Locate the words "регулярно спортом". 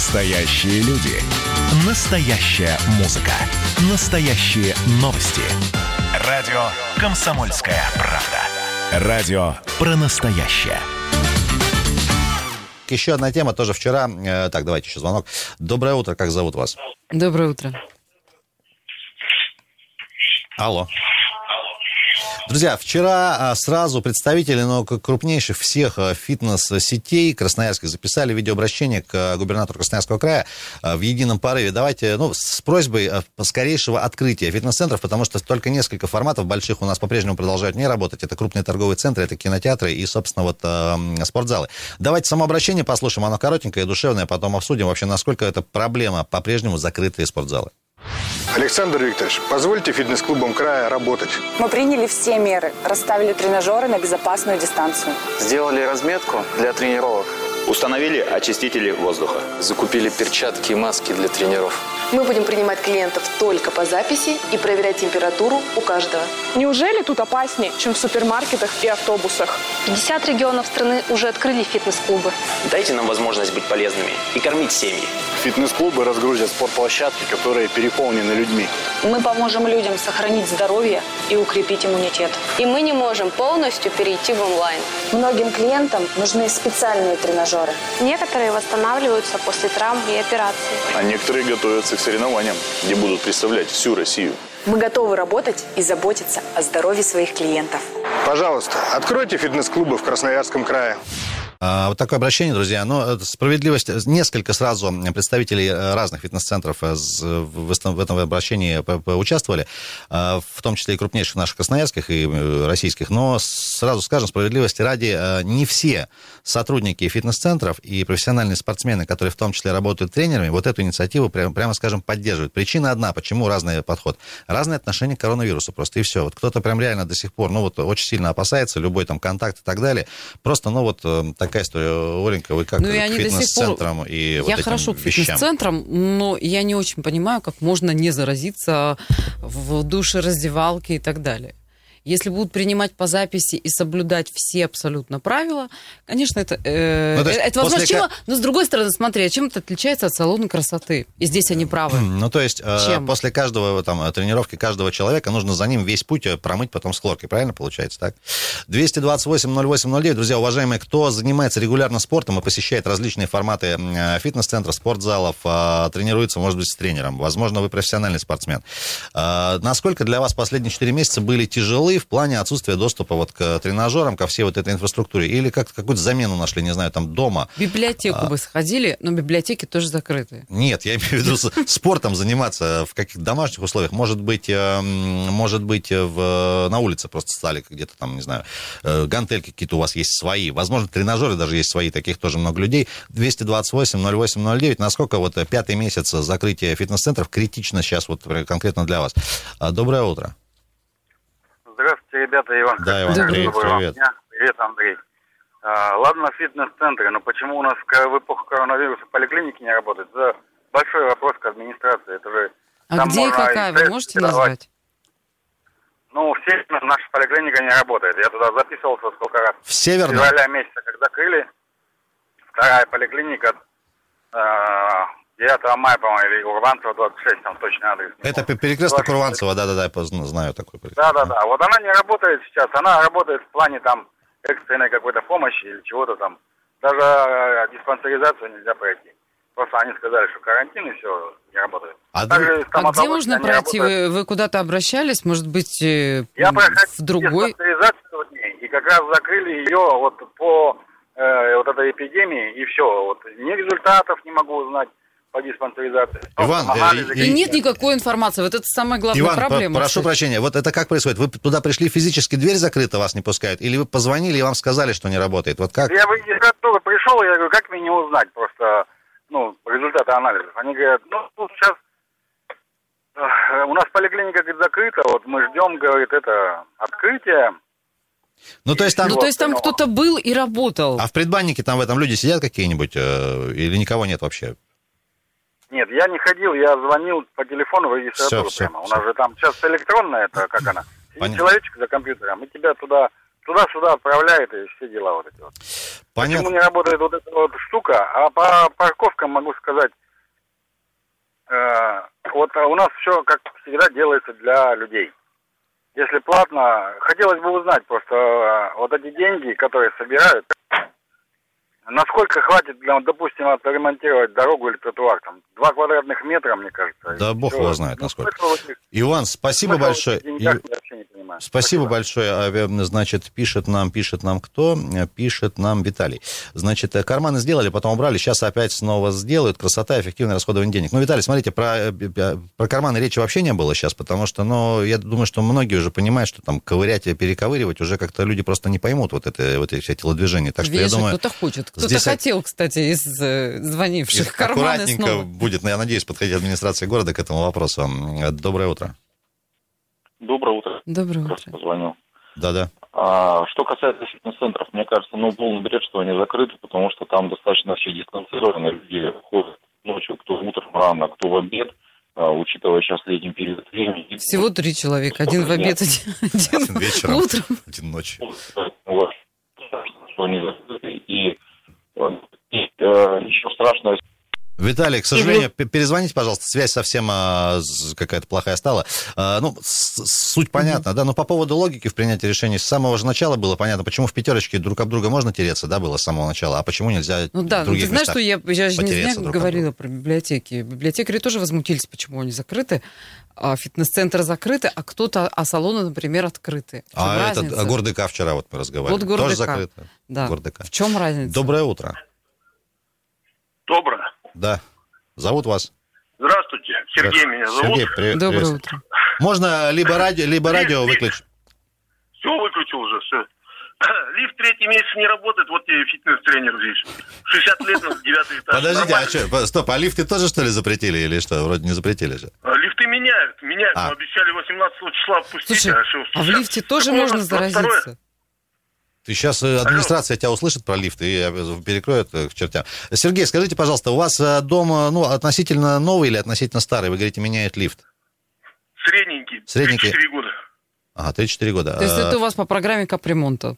161.60-162.38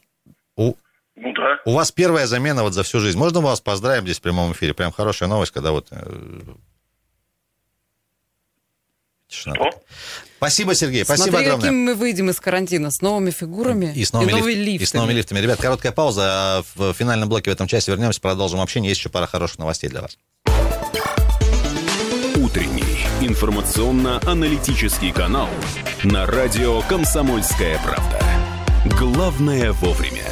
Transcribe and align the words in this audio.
у, 0.55 0.75
Ну 1.15 1.33
да. 1.33 1.59
у 1.65 1.73
вас 1.73 1.91
первая 1.91 2.25
замена 2.25 2.63
вот 2.63 2.73
за 2.73 2.83
всю 2.83 2.99
жизнь. 2.99 3.17
Можно 3.17 3.41
мы 3.41 3.47
вас 3.47 3.59
поздравим 3.59 4.03
здесь 4.03 4.19
в 4.19 4.21
прямом 4.21 4.53
эфире? 4.53 4.73
Прям 4.73 4.93
хорошая 4.93 5.27
новость, 5.27 5.51
когда 5.51 5.71
вот... 5.71 5.87
э, 5.91 6.41
Тишина. 9.27 9.55
Что? 9.55 9.69
Спасибо, 10.43 10.75
Сергей, 10.75 11.05
спасибо 11.05 11.27
Смотри, 11.29 11.45
огромное. 11.47 11.67
какими 11.69 11.81
мы 11.85 11.95
выйдем 11.95 12.29
из 12.29 12.39
карантина. 12.39 12.91
С 12.91 12.99
новыми 13.01 13.31
фигурами 13.31 13.93
И 13.95 14.03
с 14.03 14.11
новыми, 14.11 14.31
новыми 14.31 14.51
лифт- 14.51 14.57
лифтами. 14.65 14.83
и 14.83 14.85
с 14.85 14.93
новыми 14.93 15.13
лифтами. 15.13 15.39
Ребят, 15.39 15.59
короткая 15.61 15.91
пауза. 15.93 16.21
а 16.25 16.63
В 16.75 16.93
финальном 16.93 17.29
блоке 17.29 17.49
в 17.49 17.53
этом 17.53 17.65
часе 17.67 17.91
вернемся, 17.91 18.19
продолжим 18.19 18.59
общение. 18.59 18.89
Есть 18.89 18.99
еще 18.99 19.09
пара 19.09 19.25
хороших 19.25 19.57
новостей 19.59 19.89
для 19.89 20.01
вас. 20.01 20.17
Утренний 22.35 23.05
информационно-аналитический 23.21 25.13
канал 25.13 25.47
на 26.03 26.25
радио 26.25 26.81
«Комсомольская 26.81 27.79
правда». 27.79 28.19
Главное 28.99 29.71
вовремя. 29.71 30.23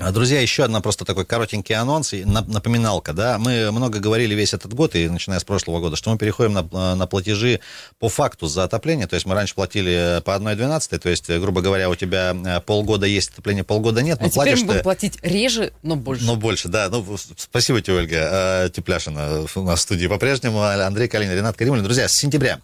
А, 0.00 0.12
Друзья, 0.12 0.40
еще 0.40 0.62
одна 0.62 0.80
просто 0.80 1.04
такой 1.04 1.24
коротенький 1.24 1.74
анонс 1.74 2.12
напоминалка, 2.12 3.12
да. 3.12 3.36
Мы 3.38 3.72
много 3.72 3.98
говорили 3.98 4.32
весь 4.34 4.54
этот 4.54 4.72
год, 4.72 4.94
и 4.94 5.08
начиная 5.08 5.40
с 5.40 5.44
прошлого 5.44 5.80
года, 5.80 5.96
что 5.96 6.10
мы 6.12 6.18
переходим 6.18 6.52
на, 6.52 6.94
на 6.94 7.06
платежи 7.08 7.58
по 7.98 8.08
факту 8.08 8.46
за 8.46 8.62
отопление. 8.62 9.08
То 9.08 9.14
есть 9.14 9.26
мы 9.26 9.34
раньше 9.34 9.56
платили 9.56 10.22
по 10.24 10.30
1,12, 10.36 10.98
то 10.98 11.08
есть, 11.08 11.28
грубо 11.28 11.62
говоря, 11.62 11.90
у 11.90 11.96
тебя 11.96 12.32
э, 12.32 12.60
полгода 12.60 13.06
есть 13.06 13.30
отопление, 13.30 13.64
полгода 13.64 14.00
нет, 14.00 14.20
но 14.20 14.26
А 14.26 14.30
теперь 14.30 14.44
платишь 14.44 14.60
мы 14.60 14.66
будем 14.66 14.78
ты... 14.78 14.82
платить 14.84 15.18
реже, 15.22 15.72
но 15.82 15.96
больше. 15.96 16.24
Но 16.24 16.36
больше, 16.36 16.68
да. 16.68 16.88
Ну, 16.90 17.04
спасибо 17.36 17.80
тебе, 17.80 17.96
Ольга 17.96 18.28
э, 18.66 18.70
Тепляшина. 18.72 19.46
У 19.52 19.62
нас 19.62 19.80
в 19.80 19.82
студии 19.82 20.06
по-прежнему. 20.06 20.62
Андрей 20.62 21.08
Калинин, 21.08 21.34
Ренат 21.34 21.56
Каримович. 21.56 21.82
Друзья, 21.82 22.06
с 22.06 22.12
сентября. 22.12 22.60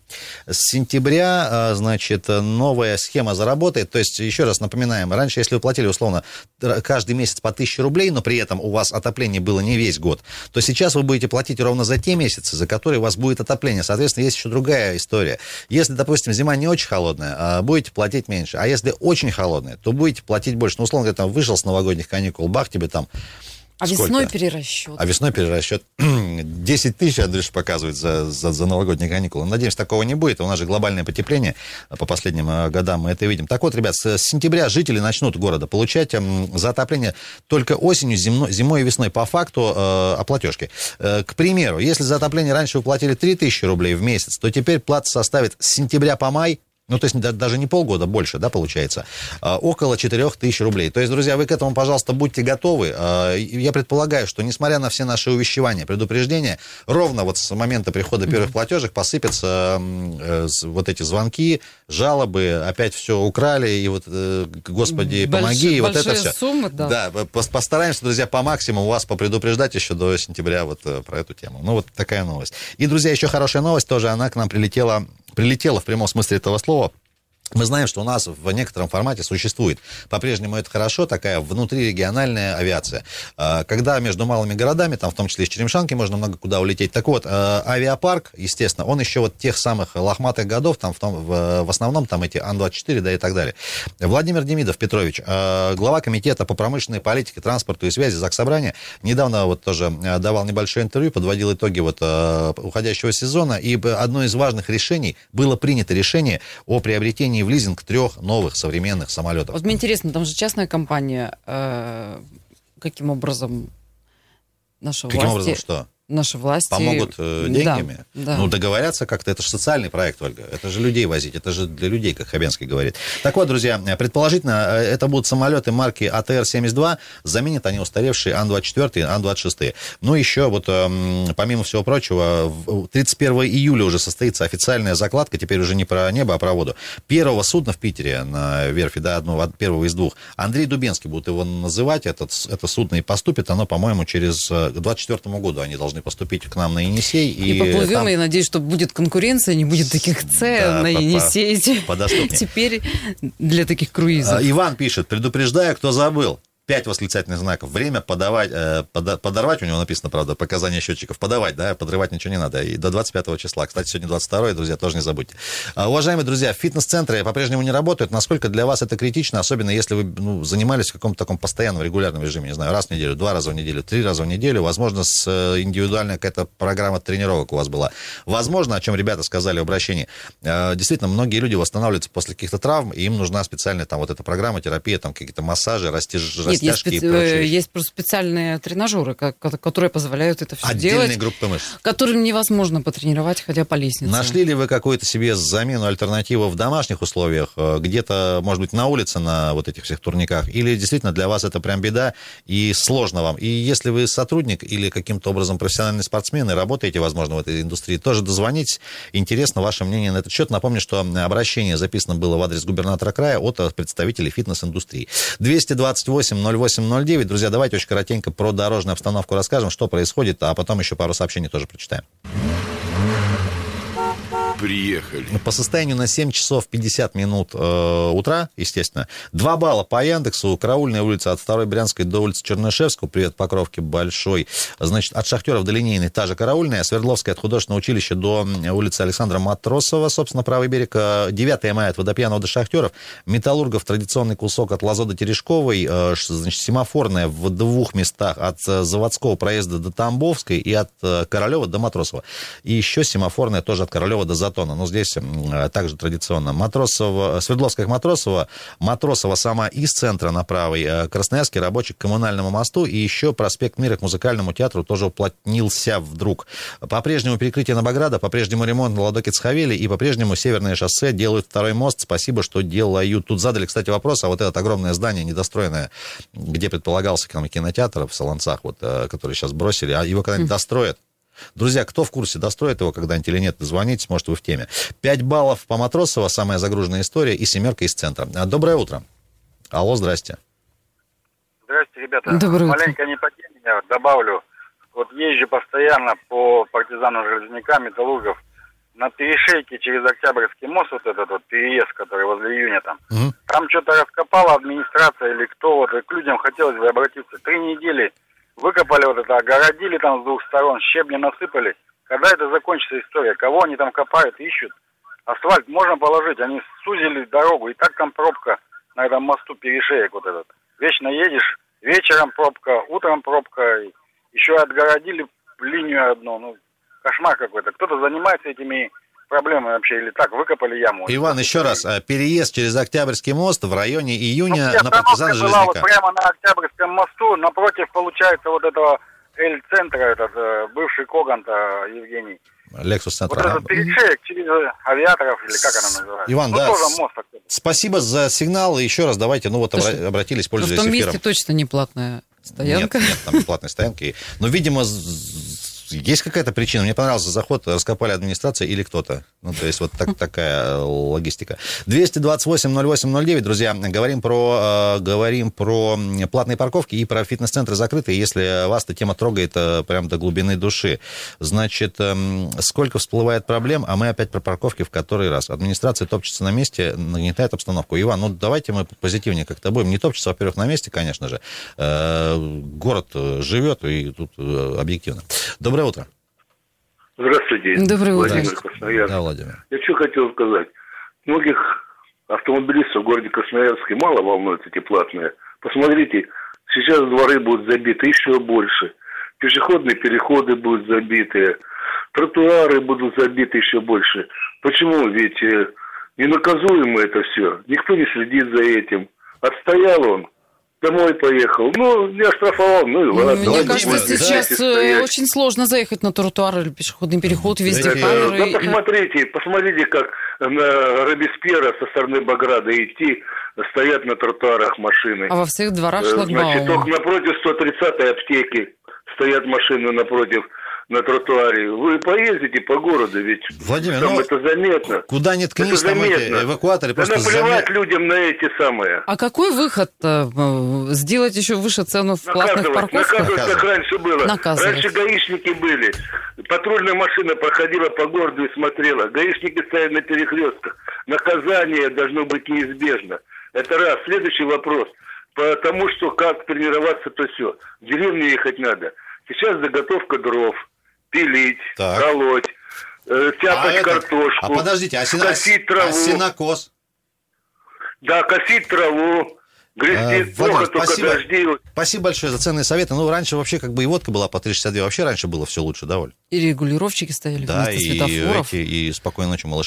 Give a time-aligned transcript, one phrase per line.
[0.46, 3.90] С сентября, э, значит, новая схема заработает.
[3.90, 6.22] То есть, еще раз напоминаем, раньше, если вы платили, условно,
[6.60, 10.22] каждый месяц по 1000 рублей, но при этом у вас отопление было не весь год,
[10.52, 13.82] то сейчас вы будете платить ровно за те месяцы, за которые у вас будет отопление.
[13.82, 15.38] Соответственно, есть еще другая история.
[15.68, 18.56] Если, допустим, зима не очень холодная, а, будете платить меньше.
[18.56, 20.76] А если очень холодная, то будете платить больше.
[20.78, 23.08] Ну, условно говоря, там вышел с новогодних каникул, бах, тебе там
[23.84, 24.02] а сколько?
[24.04, 24.94] весной перерасчет.
[24.96, 29.46] а весной перерасчет 10 тысяч, Андрюш показывает за, за, за новогодние каникулы.
[29.46, 30.40] Надеюсь, такого не будет.
[30.40, 31.54] У нас же глобальное потепление
[31.88, 33.46] по последним э, годам, мы это видим.
[33.46, 37.14] Так вот, ребят, с, сентября жители начнут города получать м, за отопление
[37.46, 40.70] только осенью, земно, зимой и весной по факту э, о платежке.
[40.98, 44.50] Э, к примеру, если за отопление раньше вы платили 3 тысячи рублей в месяц, то
[44.50, 48.38] теперь плата составит с сентября по май ну, то есть да- даже не полгода, больше,
[48.38, 49.06] да, получается,
[49.40, 50.90] а, около 4 тысяч рублей.
[50.90, 52.92] То есть, друзья, вы к этому, пожалуйста, будьте готовы.
[52.96, 58.26] А, Я предполагаю, что, несмотря на все наши увещевания, предупреждения, ровно вот с момента прихода
[58.26, 65.24] первых платежек посыпятся э, вот эти звонки, жалобы, опять все украли, и вот, э, господи,
[65.24, 66.32] Большие- помоги, и вот это все.
[66.32, 66.88] суммы, да.
[66.88, 71.32] Да, пос- постараемся, друзья, по максимуму вас попредупреждать еще до сентября вот э, про эту
[71.34, 71.60] тему.
[71.62, 72.52] Ну, вот такая новость.
[72.76, 76.58] И, друзья, еще хорошая новость тоже, она к нам прилетела, прилетела в прямом смысле этого
[76.58, 76.92] слова
[77.54, 79.78] Мы знаем, что у нас в некотором формате существует.
[80.10, 83.04] По-прежнему это хорошо, такая внутрирегиональная авиация.
[83.36, 86.90] А, когда между малыми городами, там в том числе из Черемшанки, можно много куда улететь.
[86.90, 91.24] Так вот, а, авиапарк, естественно, он еще вот тех самых лохматых годов, там в, том,
[91.24, 93.54] в, основном там эти Ан-24, да и так далее.
[94.00, 99.62] Владимир Демидов Петрович, а, глава комитета по промышленной политике, транспорту и связи Заксобрания, недавно вот
[99.62, 102.02] тоже давал небольшое интервью, подводил итоги вот
[102.58, 108.20] уходящего сезона, и одно из важных решений, было принято решение о приобретении в лизинг трех
[108.20, 109.54] новых современных самолетов.
[109.54, 112.20] Вот мне интересно, там же частная компания, э,
[112.78, 113.70] каким образом
[114.80, 115.32] наша Каким власти...
[115.32, 115.88] образом что?
[116.08, 116.68] Наши власти...
[116.68, 118.04] Помогут э, деньгами?
[118.12, 118.36] Да, да.
[118.36, 119.30] Ну, договорятся как-то.
[119.30, 120.42] Это же социальный проект, Ольга.
[120.52, 121.34] Это же людей возить.
[121.34, 122.96] Это же для людей, как Хабенский говорит.
[123.22, 126.98] Так вот, друзья, предположительно, э, это будут самолеты марки АТР-72.
[127.22, 129.74] Заменят они устаревшие Ан-24 и Ан-26.
[130.02, 132.52] Ну, еще вот, э, помимо всего прочего,
[132.92, 135.38] 31 июля уже состоится официальная закладка.
[135.38, 136.76] Теперь уже не про небо, а про воду.
[137.06, 140.16] Первого судна в Питере на верфи, да, одного, первого из двух.
[140.36, 142.04] Андрей Дубенский будут его называть.
[142.04, 143.48] Этот, это судно и поступит.
[143.48, 147.30] Оно, по-моему, через 24 году они должны поступить к нам на Енисей.
[147.30, 148.08] И, и поплывем, там...
[148.08, 151.80] я надеюсь, что будет конкуренция, не будет таких цен да, на Енисей.
[151.86, 152.82] По, по, Теперь
[153.38, 154.38] для таких круизов.
[154.38, 156.40] А, Иван пишет, предупреждаю, кто забыл.
[156.66, 157.70] 5 восклицательных знаков.
[157.70, 162.38] Время подавать, э, подорвать, у него написано, правда, показания счетчиков, подавать, да, подрывать ничего не
[162.38, 162.62] надо.
[162.62, 163.66] И до 25 числа.
[163.66, 165.36] Кстати, сегодня 22 друзья, тоже не забудьте.
[165.74, 168.10] А, уважаемые друзья, фитнес-центры по-прежнему не работают.
[168.10, 172.22] Насколько для вас это критично, особенно если вы ну, занимались в каком-то таком постоянном, регулярном
[172.22, 175.04] режиме, не знаю, раз в неделю, два раза в неделю, три раза в неделю, возможно,
[175.04, 177.90] с э, индивидуальная какая-то программа тренировок у вас была.
[178.24, 180.08] Возможно, о чем ребята сказали в обращении,
[180.42, 184.22] э, действительно, многие люди восстанавливаются после каких-то травм, и им нужна специальная там вот эта
[184.22, 187.06] программа, терапия, там какие-то массажи, растяжки нет, есть, специ...
[187.06, 191.04] Э, есть просто специальные тренажеры, которые позволяют это все Отдельные делать.
[191.04, 191.64] Отдельные группы мышц.
[191.82, 194.10] Которым невозможно потренировать, ходя по лестнице.
[194.10, 197.52] Нашли ли вы какую-то себе замену, альтернативу в домашних условиях?
[197.56, 200.48] Э, где-то, может быть, на улице на вот этих всех турниках?
[200.48, 202.14] Или действительно для вас это прям беда
[202.46, 203.36] и сложно вам?
[203.36, 207.96] И если вы сотрудник или каким-то образом профессиональный спортсмен и работаете, возможно, в этой индустрии,
[207.96, 208.80] тоже дозвонитесь.
[209.12, 210.50] Интересно ваше мнение на этот счет.
[210.50, 215.08] Напомню, что обращение записано было в адрес губернатора края от представителей фитнес-индустрии.
[215.38, 217.26] 228 08 9.
[217.26, 221.48] Друзья, давайте очень коротенько про дорожную обстановку расскажем, что происходит, а потом еще пару сообщений
[221.48, 222.04] тоже прочитаем
[224.64, 225.26] приехали.
[225.44, 231.02] По состоянию на 7 часов 50 минут э, утра, естественно, 2 балла по Яндексу, Караульная
[231.02, 234.48] улица от 2 Брянской до улицы Чернышевского, привет Покровке большой,
[234.80, 239.38] значит, от Шахтеров до Линейной та же Караульная, Свердловская от художественного училища до улицы Александра
[239.38, 242.92] Матросова, собственно, правый берег, 9 мая от Водопьянова до Шахтеров,
[243.26, 248.82] Металлургов традиционный кусок от Лазо до Терешковой, э, значит, семафорная в двух местах от э,
[248.82, 252.22] заводского проезда до Тамбовской и от э, Королева до Матросова.
[252.62, 254.74] И еще семафорная тоже от Королева до Затона Платона.
[254.74, 255.14] Но здесь
[255.72, 256.52] также традиционно.
[256.52, 262.84] Матросова, Свердловская Матросова, Матросова сама из центра на правый, э, Красноярский рабочий к коммунальному мосту
[262.86, 266.46] и еще проспект Мира к музыкальному театру тоже уплотнился вдруг.
[266.80, 272.00] По-прежнему перекрытие Новограда, по-прежнему ремонт на Ладоке Цхавели и по-прежнему Северное шоссе делают второй мост.
[272.00, 273.26] Спасибо, что делают.
[273.26, 275.90] Тут задали, кстати, вопрос, а вот это огромное здание недостроенное,
[276.32, 280.98] где предполагался кинотеатр в Солонцах, вот, э, который сейчас бросили, а его когда-нибудь достроят?
[281.54, 284.68] Друзья, кто в курсе, достроит его когда-нибудь или нет, звоните, может, вы в теме.
[285.02, 288.26] 5 баллов по Матросово, самая загруженная история, и семерка из центра.
[288.34, 289.02] А, доброе утро.
[289.70, 290.36] Алло, здрасте.
[291.64, 292.38] Здрасте, ребята.
[292.38, 292.78] Доброе утро.
[292.78, 294.42] Маленько не по теме, я добавлю.
[294.94, 298.38] Вот езжу постоянно по партизану Железняка, Металлургов,
[298.94, 302.98] на перешейке через Октябрьский мост, вот этот вот переезд, который возле июня там.
[303.10, 303.32] Угу.
[303.48, 307.36] Там что-то раскопала администрация или кто, вот, и к людям хотелось бы обратиться.
[307.42, 308.12] Три недели
[308.56, 311.74] Выкопали вот это, огородили там с двух сторон, щебни насыпали.
[312.04, 313.34] Когда это закончится история?
[313.34, 314.72] Кого они там копают, ищут?
[315.24, 318.58] Асфальт можно положить, они сузили дорогу, и так там пробка
[318.94, 320.46] на этом мосту перешеек вот этот.
[320.78, 323.82] Вечно едешь, вечером пробка, утром пробка,
[324.32, 325.26] еще отгородили
[325.60, 326.56] линию одну, ну,
[327.02, 327.72] кошмар какой-то.
[327.72, 328.90] Кто-то занимается этими
[329.34, 331.06] проблемы вообще или так, выкопали яму.
[331.08, 335.64] Иван, еще раз, а, переезд через Октябрьский мост в районе июня ну, на партизана Железняка.
[335.64, 339.00] Вот прямо на Октябрьском мосту, напротив, получается, вот этого
[339.36, 341.50] Эль-центра, этот э, бывший Коганта
[341.92, 342.38] Евгений.
[342.82, 343.36] Лексус Центр.
[343.36, 344.46] Вот этот перешеек через
[344.84, 346.32] авиаторов, или как она называется.
[346.32, 347.14] Иван, ну, да, тоже мост
[347.48, 348.78] спасибо за сигнал.
[348.78, 350.92] Еще раз давайте, ну вот Слушай, обратились, пользуясь эфиром.
[350.92, 352.98] в том месте точно не платная стоянка.
[352.98, 354.14] Нет, нет, там не платной стоянки.
[354.40, 354.84] Но, видимо,
[355.98, 356.84] есть какая-то причина?
[356.84, 359.24] Мне понравился заход, раскопали администрация или кто-то.
[359.42, 361.58] Ну, то есть вот так, такая логистика.
[361.86, 365.98] 228-08-09, друзья, говорим про, э, говорим про
[366.30, 368.18] платные парковки и про фитнес-центры закрытые.
[368.18, 371.00] Если вас эта тема трогает э, прям до глубины души,
[371.40, 375.50] значит, э, сколько всплывает проблем, а мы опять про парковки в который раз.
[375.50, 377.98] Администрация топчется на месте, нагнетает обстановку.
[378.00, 379.90] Иван, ну давайте мы позитивнее как-то будем.
[379.90, 381.40] Не топчется, во-первых, на месте, конечно же.
[381.76, 385.22] Э, город живет, и тут э, объективно.
[385.60, 386.06] Доброе утро.
[387.16, 387.74] Здравствуйте.
[387.86, 388.28] Доброе утро.
[388.28, 389.12] Владимир Красноярск.
[389.12, 389.64] Да, Владимир.
[389.70, 390.68] Я что хотел сказать.
[391.26, 391.56] Многих
[392.28, 395.32] автомобилистов в городе Красноярске мало волнуют эти платные.
[395.60, 396.26] Посмотрите,
[396.72, 398.94] сейчас дворы будут забиты еще больше.
[399.38, 401.56] Пешеходные переходы будут забиты.
[402.12, 404.28] Тротуары будут забиты еще больше.
[404.62, 405.08] Почему?
[405.08, 405.68] Ведь э,
[406.16, 407.60] ненаказуемо это все.
[407.66, 409.08] Никто не следит за этим.
[409.40, 410.26] Отстоял он,
[410.84, 411.72] домой поехал.
[411.76, 413.34] Ну, не оштрафовал, ну и ладно.
[413.50, 417.90] Мне кажется, можно сейчас здесь э, очень сложно заехать на тротуар или пешеходный переход, везде
[417.90, 418.38] Так, э, камеры.
[418.38, 420.06] Да и- посмотрите, посмотрите, как
[420.40, 423.22] на Робеспьера со стороны Баграда идти,
[423.70, 425.26] стоят на тротуарах машины.
[425.30, 426.66] А во всех дворах Э, Значит, шлагбаумы.
[426.66, 428.74] только напротив 130-й аптеки
[429.14, 430.42] стоят машины напротив
[430.88, 431.70] на тротуаре.
[431.70, 435.02] Вы поездите по городу, ведь Владимир, там ну, это заметно.
[435.08, 439.02] Куда ни ткнись, это там эти эвакуаторы Да просто наплевать заме- людям на эти самые.
[439.06, 439.90] А какой выход?
[440.02, 443.12] э, э, Сделать еще выше цену в платных Наказывать, парковках?
[443.12, 444.24] наказывать, как раньше было.
[444.26, 444.72] Наказывать.
[444.74, 445.92] Раньше гаишники были.
[446.48, 449.06] Патрульная машина проходила по городу и смотрела.
[449.08, 450.76] Гаишники стоят на перекрестках.
[451.06, 453.18] Наказание должно быть неизбежно.
[453.52, 453.98] Это раз.
[454.04, 454.88] Следующий вопрос.
[455.34, 457.56] Потому что как тренироваться, то все.
[457.80, 458.92] В деревню ехать надо.
[459.26, 460.54] Сейчас заготовка дров,
[461.14, 462.00] пилить, Так.
[462.02, 462.44] колоть,
[463.06, 465.88] э, тяпать А это- картошку, А подождите, а, сена- косить траву.
[465.88, 466.72] а сенокос?
[468.00, 469.38] Да, косить траву.
[469.76, 471.08] Грести Э, плохо, Владимир, только спасибо.
[471.08, 471.46] дожди.
[471.72, 472.94] Спасибо большое за ценные советы.
[472.94, 474.84] Ну, раньше вообще как бы и водка была по 3,62.
[474.84, 476.12] Вообще раньше было все лучше, да, Оль?
[476.30, 478.54] И регулировщики стояли Да, вместо и, светофоров.
[478.54, 479.62] эти, и спокойной ночи, малыши